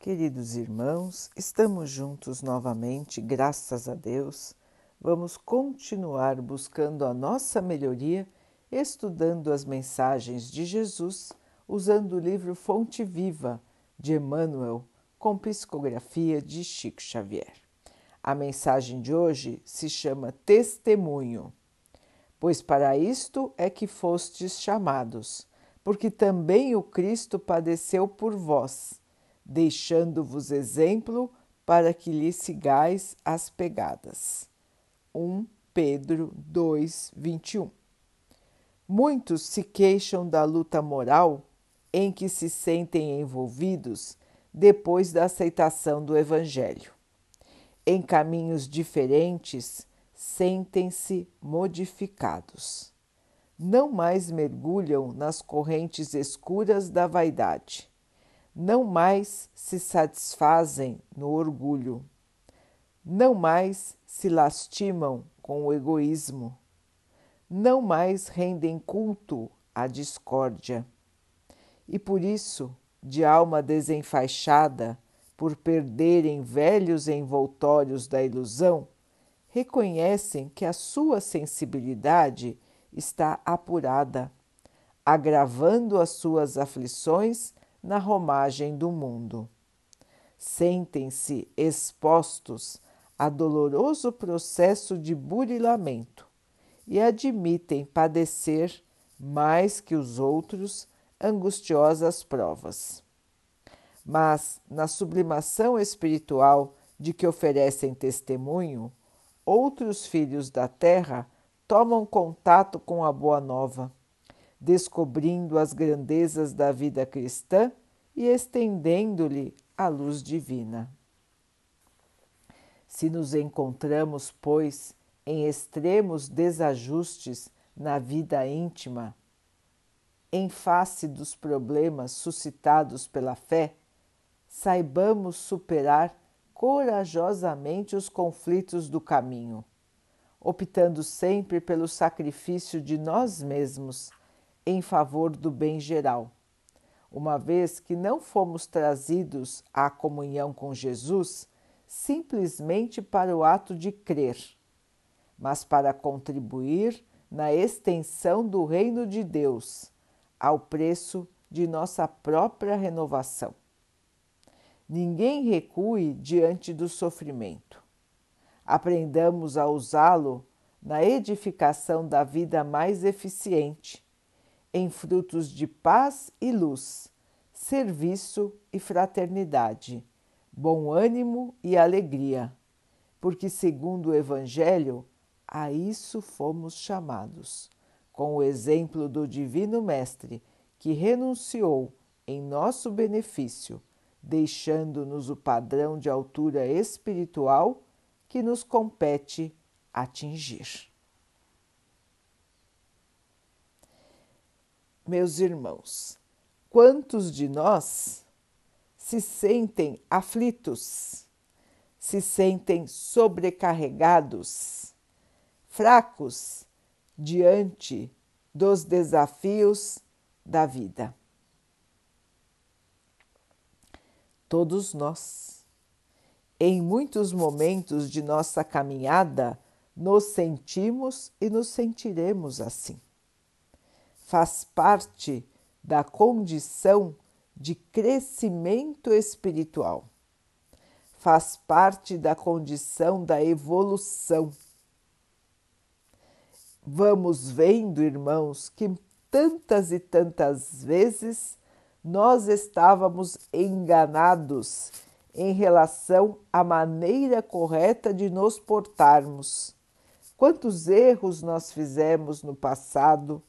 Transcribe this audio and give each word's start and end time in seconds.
Queridos 0.00 0.54
irmãos, 0.54 1.28
estamos 1.36 1.90
juntos 1.90 2.40
novamente, 2.40 3.20
graças 3.20 3.88
a 3.88 3.96
Deus. 3.96 4.54
Vamos 5.00 5.36
continuar 5.36 6.40
buscando 6.40 7.04
a 7.04 7.12
nossa 7.12 7.60
melhoria, 7.60 8.24
estudando 8.70 9.52
as 9.52 9.64
mensagens 9.64 10.52
de 10.52 10.64
Jesus, 10.64 11.32
usando 11.66 12.12
o 12.12 12.20
livro 12.20 12.54
Fonte 12.54 13.02
Viva 13.02 13.60
de 13.98 14.14
Emmanuel, 14.14 14.84
com 15.18 15.36
psicografia 15.36 16.40
de 16.40 16.62
Chico 16.62 17.02
Xavier. 17.02 17.54
A 18.22 18.36
mensagem 18.36 19.02
de 19.02 19.12
hoje 19.12 19.60
se 19.64 19.90
chama 19.90 20.30
Testemunho. 20.46 21.52
Pois 22.38 22.62
para 22.62 22.96
isto 22.96 23.52
é 23.58 23.68
que 23.68 23.88
fostes 23.88 24.60
chamados, 24.60 25.44
porque 25.82 26.08
também 26.08 26.76
o 26.76 26.84
Cristo 26.84 27.36
padeceu 27.36 28.06
por 28.06 28.36
vós 28.36 29.00
deixando-vos 29.48 30.50
exemplo 30.50 31.32
para 31.64 31.94
que 31.94 32.12
lhe 32.12 32.32
sigais 32.32 33.16
as 33.24 33.48
pegadas. 33.48 34.46
1 35.14 35.46
Pedro 35.72 36.32
2, 36.36 37.12
21. 37.16 37.70
Muitos 38.86 39.42
se 39.42 39.62
queixam 39.62 40.28
da 40.28 40.44
luta 40.44 40.82
moral 40.82 41.46
em 41.92 42.12
que 42.12 42.28
se 42.28 42.50
sentem 42.50 43.20
envolvidos 43.20 44.18
depois 44.52 45.12
da 45.12 45.24
aceitação 45.24 46.04
do 46.04 46.16
Evangelho. 46.16 46.92
Em 47.86 48.02
caminhos 48.02 48.68
diferentes, 48.68 49.86
sentem-se 50.14 51.26
modificados. 51.40 52.92
Não 53.58 53.90
mais 53.90 54.30
mergulham 54.30 55.12
nas 55.12 55.40
correntes 55.40 56.12
escuras 56.12 56.90
da 56.90 57.06
vaidade 57.06 57.88
não 58.60 58.82
mais 58.82 59.48
se 59.54 59.78
satisfazem 59.78 61.00
no 61.16 61.28
orgulho, 61.28 62.04
não 63.04 63.32
mais 63.32 63.96
se 64.04 64.28
lastimam 64.28 65.22
com 65.40 65.64
o 65.64 65.72
egoísmo, 65.72 66.58
não 67.48 67.80
mais 67.80 68.26
rendem 68.26 68.76
culto 68.80 69.48
à 69.72 69.86
discórdia. 69.86 70.84
E 71.86 72.00
por 72.00 72.20
isso, 72.20 72.74
de 73.00 73.24
alma 73.24 73.62
desenfaixada, 73.62 74.98
por 75.36 75.54
perderem 75.54 76.42
velhos 76.42 77.06
envoltórios 77.06 78.08
da 78.08 78.24
ilusão, 78.24 78.88
reconhecem 79.50 80.48
que 80.52 80.64
a 80.64 80.72
sua 80.72 81.20
sensibilidade 81.20 82.58
está 82.92 83.40
apurada, 83.44 84.32
agravando 85.06 85.96
as 86.00 86.10
suas 86.10 86.58
aflições 86.58 87.54
na 87.88 87.96
romagem 87.96 88.76
do 88.76 88.92
mundo. 88.92 89.48
Sentem-se 90.36 91.48
expostos 91.56 92.82
a 93.18 93.30
doloroso 93.30 94.12
processo 94.12 94.98
de 94.98 95.14
burilamento 95.14 96.28
e 96.86 97.00
admitem 97.00 97.86
padecer 97.86 98.84
mais 99.18 99.80
que 99.80 99.96
os 99.96 100.18
outros 100.18 100.86
angustiosas 101.18 102.22
provas. 102.22 103.02
Mas, 104.04 104.60
na 104.70 104.86
sublimação 104.86 105.78
espiritual 105.78 106.76
de 107.00 107.14
que 107.14 107.26
oferecem 107.26 107.94
testemunho, 107.94 108.92
outros 109.46 110.06
filhos 110.06 110.50
da 110.50 110.68
terra 110.68 111.26
tomam 111.66 112.04
contato 112.04 112.78
com 112.78 113.02
a 113.02 113.10
Boa 113.10 113.40
Nova 113.40 113.90
descobrindo 114.60 115.58
as 115.58 115.72
grandezas 115.72 116.52
da 116.52 116.72
vida 116.72 117.06
cristã 117.06 117.70
e 118.14 118.26
estendendo-lhe 118.26 119.54
a 119.76 119.88
luz 119.88 120.22
divina. 120.22 120.90
Se 122.86 123.08
nos 123.08 123.34
encontramos, 123.34 124.32
pois, 124.40 124.94
em 125.24 125.46
extremos 125.46 126.28
desajustes 126.28 127.48
na 127.76 127.98
vida 127.98 128.46
íntima, 128.46 129.14
em 130.32 130.48
face 130.48 131.06
dos 131.06 131.36
problemas 131.36 132.12
suscitados 132.12 133.06
pela 133.06 133.34
fé, 133.34 133.74
saibamos 134.48 135.36
superar 135.36 136.18
corajosamente 136.52 137.94
os 137.94 138.08
conflitos 138.08 138.88
do 138.88 139.00
caminho, 139.00 139.64
optando 140.40 141.04
sempre 141.04 141.60
pelo 141.60 141.86
sacrifício 141.86 142.80
de 142.80 142.98
nós 142.98 143.42
mesmos 143.42 144.10
em 144.68 144.82
favor 144.82 145.34
do 145.34 145.50
bem 145.50 145.80
geral, 145.80 146.30
uma 147.10 147.38
vez 147.38 147.80
que 147.80 147.96
não 147.96 148.20
fomos 148.20 148.66
trazidos 148.66 149.64
à 149.72 149.88
comunhão 149.88 150.52
com 150.52 150.74
Jesus 150.74 151.48
simplesmente 151.86 153.00
para 153.00 153.34
o 153.34 153.42
ato 153.42 153.74
de 153.74 153.90
crer, 153.90 154.36
mas 155.38 155.64
para 155.64 155.94
contribuir 155.94 157.02
na 157.30 157.50
extensão 157.50 158.46
do 158.46 158.66
reino 158.66 159.06
de 159.06 159.24
Deus, 159.24 159.90
ao 160.38 160.58
preço 160.58 161.26
de 161.50 161.66
nossa 161.66 162.06
própria 162.06 162.76
renovação. 162.76 163.54
Ninguém 164.86 165.48
recue 165.48 166.12
diante 166.12 166.74
do 166.74 166.90
sofrimento. 166.90 167.82
Aprendamos 168.66 169.56
a 169.56 169.66
usá-lo 169.66 170.44
na 170.82 171.02
edificação 171.02 172.06
da 172.06 172.22
vida 172.22 172.62
mais 172.62 173.02
eficiente 173.02 174.06
em 174.72 174.90
frutos 174.90 175.50
de 175.50 175.66
paz 175.66 176.30
e 176.40 176.52
luz, 176.52 177.10
serviço 177.52 178.54
e 178.72 178.78
fraternidade, 178.78 180.04
bom 180.52 180.92
ânimo 180.92 181.54
e 181.62 181.76
alegria, 181.76 182.52
porque, 183.20 183.48
segundo 183.48 184.10
o 184.10 184.14
Evangelho, 184.14 185.04
a 185.46 185.72
isso 185.72 186.20
fomos 186.20 186.74
chamados, 186.74 187.70
com 188.12 188.36
o 188.36 188.42
exemplo 188.42 189.08
do 189.08 189.26
Divino 189.26 189.80
Mestre, 189.80 190.42
que 190.78 190.92
renunciou 190.92 191.92
em 192.26 192.42
nosso 192.42 192.90
benefício, 192.90 193.82
deixando-nos 194.22 195.30
o 195.30 195.36
padrão 195.36 195.98
de 195.98 196.10
altura 196.10 196.66
espiritual 196.66 197.82
que 198.28 198.42
nos 198.42 198.62
compete 198.62 199.54
atingir. 199.92 200.87
Meus 205.08 205.38
irmãos, 205.38 206.18
quantos 206.68 207.32
de 207.32 207.48
nós 207.48 208.24
se 208.96 209.20
sentem 209.20 210.00
aflitos, 210.10 211.24
se 211.98 212.20
sentem 212.20 212.86
sobrecarregados, 212.86 214.92
fracos 215.68 216.66
diante 217.16 218.12
dos 218.54 218.84
desafios 218.84 219.98
da 220.44 220.66
vida? 220.66 221.14
Todos 224.48 224.94
nós, 224.94 225.64
em 226.60 226.80
muitos 226.80 227.32
momentos 227.32 228.10
de 228.10 228.22
nossa 228.22 228.62
caminhada, 228.62 229.58
nos 229.96 230.24
sentimos 230.24 231.32
e 231.40 231.50
nos 231.50 231.68
sentiremos 231.68 232.60
assim 232.60 233.00
faz 234.28 234.62
parte 234.62 235.42
da 235.82 236.04
condição 236.04 237.16
de 237.56 237.74
crescimento 237.74 239.10
espiritual, 239.10 240.04
faz 241.16 241.56
parte 241.66 242.18
da 242.18 242.34
condição 242.34 243.24
da 243.24 243.42
evolução. 243.42 244.50
Vamos 246.86 247.50
vendo, 247.50 248.02
irmãos, 248.02 248.68
que 248.68 248.94
tantas 249.30 249.92
e 249.92 249.98
tantas 249.98 250.84
vezes 250.84 251.56
nós 252.04 252.48
estávamos 252.48 253.38
enganados 253.50 254.92
em 255.34 255.54
relação 255.54 256.36
à 256.52 256.62
maneira 256.62 257.42
correta 257.42 258.12
de 258.12 258.28
nos 258.28 258.58
portarmos. 258.58 259.74
Quantos 260.36 260.86
erros 260.86 261.40
nós 261.42 261.72
fizemos 261.72 262.42
no 262.42 262.54
passado 262.54 263.42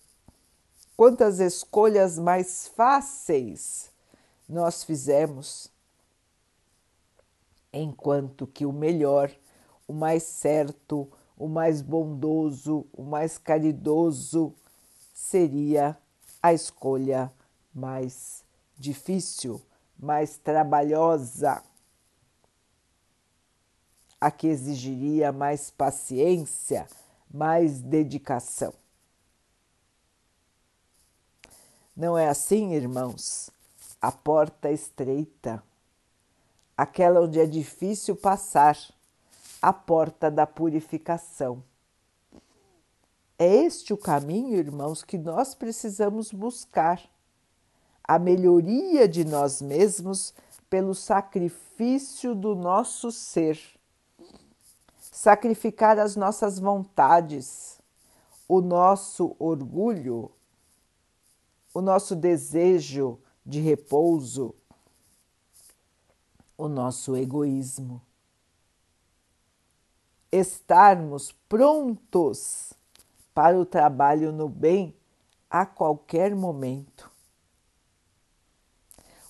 quantas 0.99 1.39
escolhas 1.39 2.19
mais 2.19 2.67
fáceis 2.67 3.89
nós 4.49 4.83
fizemos, 4.83 5.71
enquanto 7.71 8.45
que 8.45 8.65
o 8.65 8.73
melhor, 8.73 9.31
o 9.87 9.93
mais 9.93 10.23
certo, 10.23 11.09
o 11.37 11.47
mais 11.47 11.81
bondoso, 11.81 12.85
o 12.91 13.03
mais 13.03 13.37
caridoso 13.37 14.53
seria 15.13 15.97
a 16.43 16.51
escolha 16.51 17.31
mais 17.73 18.43
difícil, 18.77 19.61
mais 19.97 20.37
trabalhosa, 20.37 21.63
a 24.19 24.29
que 24.29 24.47
exigiria 24.47 25.31
mais 25.31 25.71
paciência, 25.71 26.85
mais 27.31 27.79
dedicação. 27.79 28.73
Não 31.99 32.17
é 32.17 32.29
assim, 32.29 32.71
irmãos? 32.75 33.49
A 34.01 34.09
porta 34.09 34.71
estreita, 34.71 35.61
aquela 36.77 37.19
onde 37.19 37.41
é 37.41 37.45
difícil 37.45 38.15
passar, 38.15 38.77
a 39.61 39.73
porta 39.73 40.31
da 40.31 40.47
purificação. 40.47 41.61
É 43.37 43.53
este 43.53 43.91
o 43.91 43.97
caminho, 43.97 44.55
irmãos, 44.55 45.03
que 45.03 45.17
nós 45.17 45.53
precisamos 45.53 46.31
buscar 46.31 47.03
a 48.01 48.17
melhoria 48.17 49.05
de 49.05 49.25
nós 49.25 49.61
mesmos 49.61 50.33
pelo 50.69 50.95
sacrifício 50.95 52.33
do 52.33 52.55
nosso 52.55 53.11
ser. 53.11 53.59
Sacrificar 55.01 55.99
as 55.99 56.15
nossas 56.15 56.59
vontades, 56.59 57.77
o 58.47 58.61
nosso 58.61 59.35
orgulho, 59.37 60.31
o 61.73 61.81
nosso 61.81 62.15
desejo 62.15 63.19
de 63.45 63.59
repouso, 63.59 64.53
o 66.57 66.67
nosso 66.67 67.15
egoísmo. 67.15 68.01
Estarmos 70.31 71.31
prontos 71.47 72.73
para 73.33 73.57
o 73.57 73.65
trabalho 73.65 74.31
no 74.31 74.47
bem 74.47 74.95
a 75.49 75.65
qualquer 75.65 76.35
momento. 76.35 77.09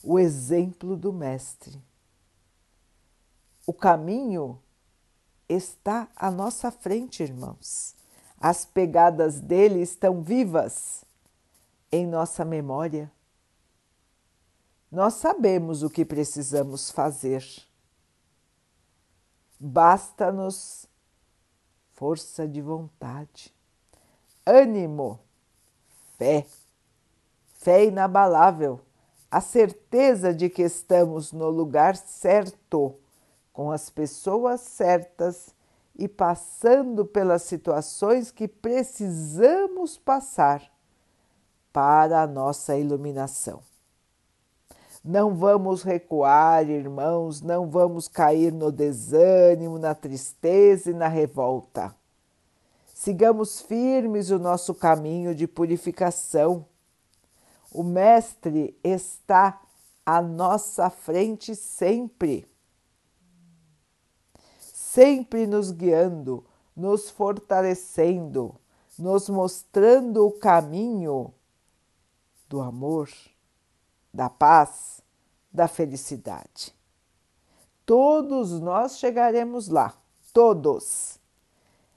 O 0.04 0.18
exemplo 0.18 0.98
do 0.98 1.14
Mestre. 1.14 1.82
O 3.66 3.74
caminho 3.74 4.60
está 5.48 6.10
à 6.16 6.32
nossa 6.32 6.72
frente, 6.72 7.24
irmãos. 7.24 7.96
As 8.40 8.66
pegadas 8.66 9.40
dele 9.40 9.82
estão 9.82 10.22
vivas 10.22 11.06
em 11.92 12.06
nossa 12.06 12.46
memória. 12.46 13.12
Nós 14.92 15.16
sabemos 15.16 15.84
o 15.84 15.90
que 15.90 16.04
precisamos 16.04 16.90
fazer. 16.90 17.44
Basta-nos 19.60 20.88
força 21.94 22.48
de 22.48 22.62
vontade, 22.62 23.54
ânimo, 24.46 25.20
fé, 26.18 26.46
fé 27.56 27.86
inabalável, 27.86 28.80
a 29.30 29.42
certeza 29.42 30.34
de 30.34 30.50
que 30.50 30.62
estamos 30.62 31.34
no 31.34 31.50
lugar 31.50 31.98
certo, 31.98 32.96
com 33.52 33.70
as 33.70 33.90
pessoas 33.90 34.62
certas 34.62 35.54
e 35.94 36.08
passando 36.08 37.06
pelas 37.06 37.42
situações 37.42 38.32
que 38.32 38.48
precisamos 38.48 39.98
passar 39.98 40.72
para 41.72 42.22
a 42.22 42.28
nossa 42.28 42.78
iluminação. 42.78 43.62
Não 45.04 45.34
vamos 45.34 45.82
recuar, 45.82 46.70
irmãos, 46.70 47.42
não 47.42 47.70
vamos 47.70 48.08
cair 48.08 48.52
no 48.52 48.72
desânimo, 48.72 49.80
na 49.80 49.96
tristeza 49.96 50.92
e 50.92 50.94
na 50.94 51.08
revolta. 51.08 51.96
Sigamos 52.94 53.62
firmes 53.62 54.30
o 54.30 54.38
nosso 54.38 54.76
caminho 54.76 55.34
de 55.34 55.48
purificação. 55.48 56.66
O 57.72 57.82
Mestre 57.82 58.78
está 58.84 59.62
à 60.06 60.22
nossa 60.22 60.90
frente 60.90 61.56
sempre, 61.56 62.46
sempre 64.60 65.48
nos 65.48 65.72
guiando, 65.72 66.44
nos 66.76 67.10
fortalecendo, 67.10 68.54
nos 68.98 69.30
mostrando 69.30 70.28
o 70.28 70.32
caminho 70.32 71.34
do 72.50 72.60
amor 72.60 73.10
da 74.14 74.30
paz, 74.30 75.02
da 75.54 75.68
felicidade. 75.68 76.76
Todos 77.86 78.60
nós 78.60 78.98
chegaremos 78.98 79.68
lá, 79.68 79.94
todos. 80.34 81.20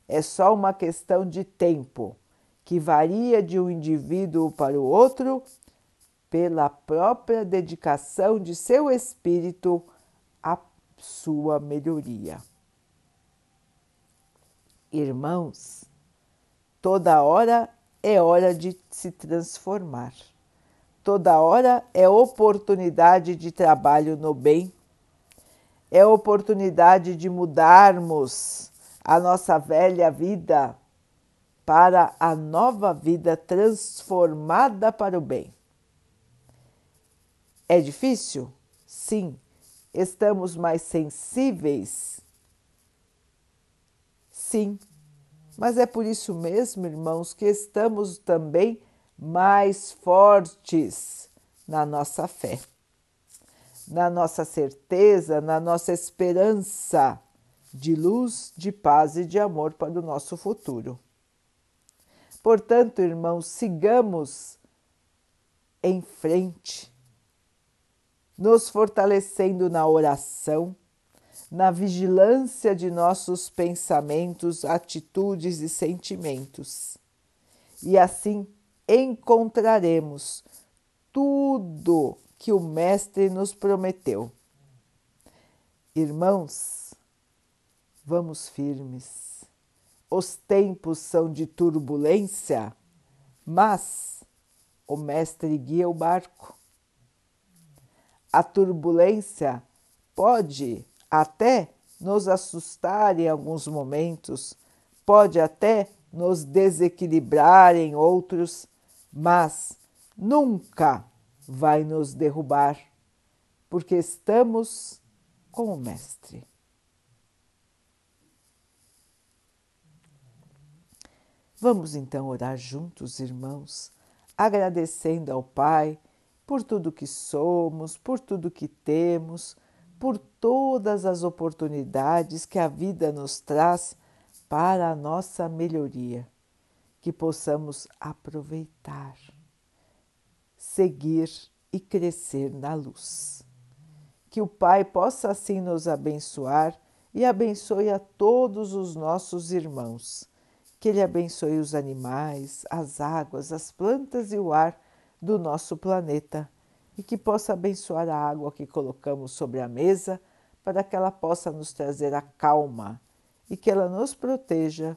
É 0.07 0.21
só 0.21 0.55
uma 0.55 0.73
questão 0.73 1.27
de 1.29 1.43
tempo 1.43 2.17
que 2.65 2.79
varia 2.79 3.43
de 3.43 3.59
um 3.59 3.71
indivíduo 3.71 4.51
para 4.51 4.79
o 4.79 4.85
outro 4.85 5.43
pela 6.31 6.71
própria 6.71 7.45
dedicação 7.45 8.39
de 8.39 8.55
seu 8.55 8.91
espírito 8.91 9.83
à 10.43 10.59
sua 10.97 11.59
melhoria. 11.59 12.39
Irmãos, 14.91 15.85
toda 16.81 17.23
hora 17.23 17.69
é 18.03 18.21
hora 18.21 18.55
de 18.55 18.79
se 18.91 19.11
transformar. 19.11 20.13
Toda 21.03 21.41
hora 21.41 21.85
é 21.93 22.09
oportunidade 22.09 23.35
de 23.35 23.51
trabalho 23.51 24.17
no 24.17 24.33
bem, 24.33 24.73
é 25.91 26.07
oportunidade 26.07 27.17
de 27.17 27.29
mudarmos 27.29 28.71
a 29.05 29.19
nossa 29.19 29.59
velha 29.59 30.11
vida 30.11 30.77
para 31.67 32.15
a 32.19 32.35
nova 32.37 32.95
vida 32.95 33.37
transformada 33.37 34.93
para 34.93 35.19
o 35.19 35.21
bem. 35.21 35.53
É 37.69 37.81
difícil? 37.81 38.53
Sim. 38.87 39.39
Estamos 39.93 40.57
mais 40.57 40.83
sensíveis? 40.83 42.21
Sim. 44.31 44.79
Mas 45.57 45.77
é 45.77 45.87
por 45.87 46.07
isso 46.07 46.35
mesmo, 46.35 46.87
irmãos, 46.87 47.35
que 47.35 47.45
estamos 47.45 48.19
também 48.19 48.81
mais 49.23 49.93
fortes 49.93 51.31
na 51.67 51.87
nossa 51.87 52.27
fé, 52.27 52.59
na 53.87 54.11
nossa 54.11 54.45
certeza, 54.45 55.41
na 55.41 55.61
nossa 55.61 55.93
esperança 55.93 57.21
de 57.73 57.95
luz, 57.95 58.53
de 58.57 58.73
paz 58.73 59.17
e 59.17 59.25
de 59.25 59.39
amor 59.39 59.75
para 59.75 59.93
o 59.93 60.03
nosso 60.03 60.37
futuro. 60.37 60.99
Portanto, 62.43 63.01
irmãos, 63.01 63.47
sigamos 63.47 64.59
em 65.81 66.03
frente, 66.03 66.93
nos 68.37 68.69
fortalecendo 68.69 69.71
na 69.71 69.87
oração, 69.87 70.75
na 71.49 71.71
vigilância 71.71 72.75
de 72.75 72.91
nossos 72.91 73.49
pensamentos, 73.49 74.65
atitudes 74.65 75.61
e 75.61 75.69
sentimentos. 75.69 76.99
E 77.81 77.97
assim 77.97 78.49
encontraremos 78.95 80.45
tudo 81.13 82.19
que 82.39 82.53
o 82.53 82.61
Mestre 82.61 83.31
nos 83.31 83.55
prometeu. 83.55 84.31
Irmãos, 85.95 86.95
vamos 88.05 88.49
firmes. 88.49 89.45
Os 90.11 90.37
tempos 90.37 90.99
são 90.99 91.33
de 91.33 91.47
turbulência, 91.47 92.75
mas 93.47 94.23
o 94.87 94.97
Mestre 94.97 95.57
guia 95.57 95.89
o 95.89 95.95
barco. 95.95 96.55
A 98.33 98.43
turbulência 98.43 99.63
pode 100.15 100.85
até 101.11 101.69
nos 102.01 102.29
assustar 102.29 103.19
em 103.21 103.29
alguns 103.29 103.67
momentos, 103.67 104.55
pode 105.07 105.39
até 105.39 105.89
nos 106.13 106.45
desequilibrar 106.45 107.77
em 107.77 107.95
outros, 107.95 108.67
mas 109.13 109.79
nunca 110.17 111.05
vai 111.47 111.85
nos 111.85 112.15
derrubar, 112.15 112.79
porque 113.69 113.97
estamos 113.97 115.01
com 115.51 115.75
o 115.75 115.77
Mestre. 115.77 116.47
Vamos 121.59 121.95
então 121.95 122.27
orar 122.27 122.57
juntos, 122.57 123.21
irmãos, 123.21 123.93
agradecendo 124.37 125.31
ao 125.31 125.43
Pai 125.43 125.99
por 126.47 126.63
tudo 126.63 126.91
que 126.91 127.07
somos, 127.07 127.97
por 127.97 128.19
tudo 128.19 128.51
que 128.51 128.67
temos, 128.67 129.57
por 130.01 130.19
todas 130.19 131.05
as 131.05 131.23
oportunidades 131.23 132.45
que 132.45 132.59
a 132.59 132.67
vida 132.67 133.13
nos 133.13 133.41
traz 133.41 133.97
para 134.49 134.91
a 134.91 134.97
nossa 134.97 135.49
melhoria 135.49 136.32
que 137.03 137.13
possamos 137.13 137.89
aproveitar, 137.99 139.17
seguir 140.57 141.29
e 141.73 141.81
crescer 141.81 142.55
na 142.55 142.75
luz. 142.75 143.43
Que 144.31 144.41
o 144.41 144.47
Pai 144.47 144.85
possa 144.85 145.33
assim 145.33 145.61
nos 145.61 145.89
abençoar 145.89 146.81
e 147.13 147.25
abençoe 147.25 147.91
a 147.91 147.99
todos 147.99 148.73
os 148.73 148.95
nossos 148.95 149.53
irmãos. 149.53 150.31
Que 150.79 150.91
Ele 150.91 151.03
abençoe 151.03 151.59
os 151.59 151.75
animais, 151.75 152.65
as 152.71 153.01
águas, 153.01 153.53
as 153.53 153.73
plantas 153.73 154.33
e 154.33 154.39
o 154.39 154.53
ar 154.53 154.81
do 155.21 155.41
nosso 155.41 155.77
planeta 155.77 156.49
e 156.97 157.03
que 157.03 157.19
possa 157.19 157.53
abençoar 157.53 158.09
a 158.09 158.17
água 158.17 158.53
que 158.53 158.67
colocamos 158.67 159.33
sobre 159.33 159.61
a 159.61 159.69
mesa 159.69 160.21
para 160.63 160.85
que 160.85 160.95
ela 160.95 161.11
possa 161.11 161.51
nos 161.51 161.73
trazer 161.73 162.15
a 162.15 162.23
calma 162.23 163.01
e 163.51 163.57
que 163.57 163.71
ela 163.71 163.89
nos 163.89 164.15
proteja 164.15 164.97